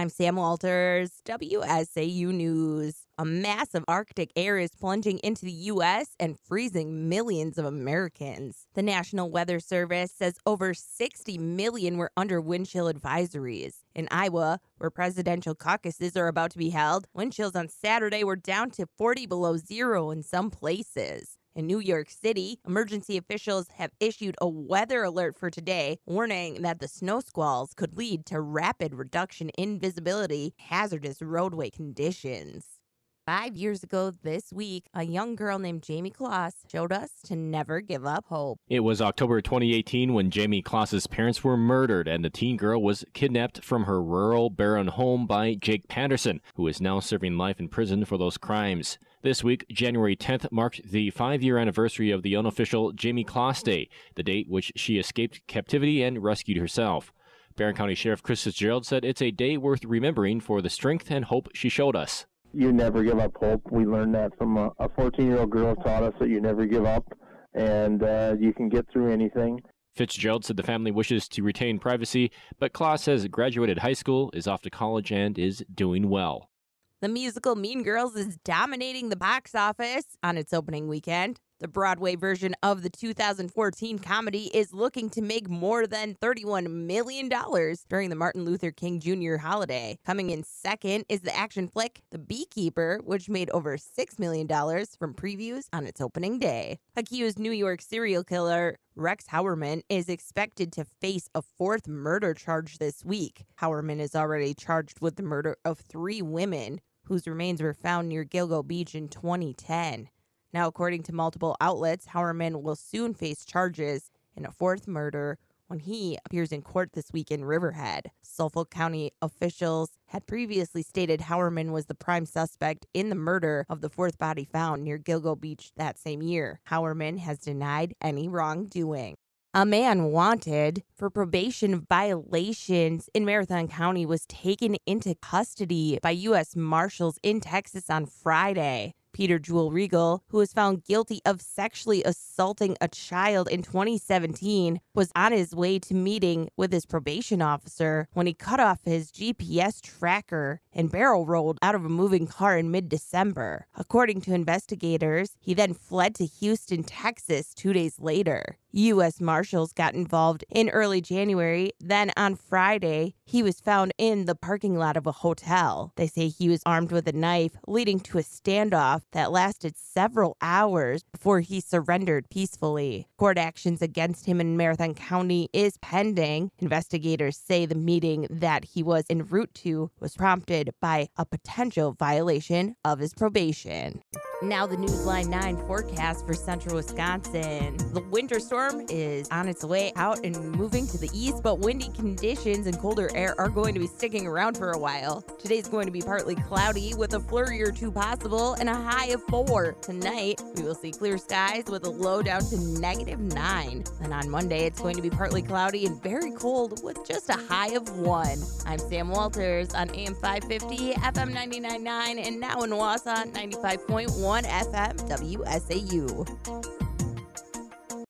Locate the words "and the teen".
42.08-42.56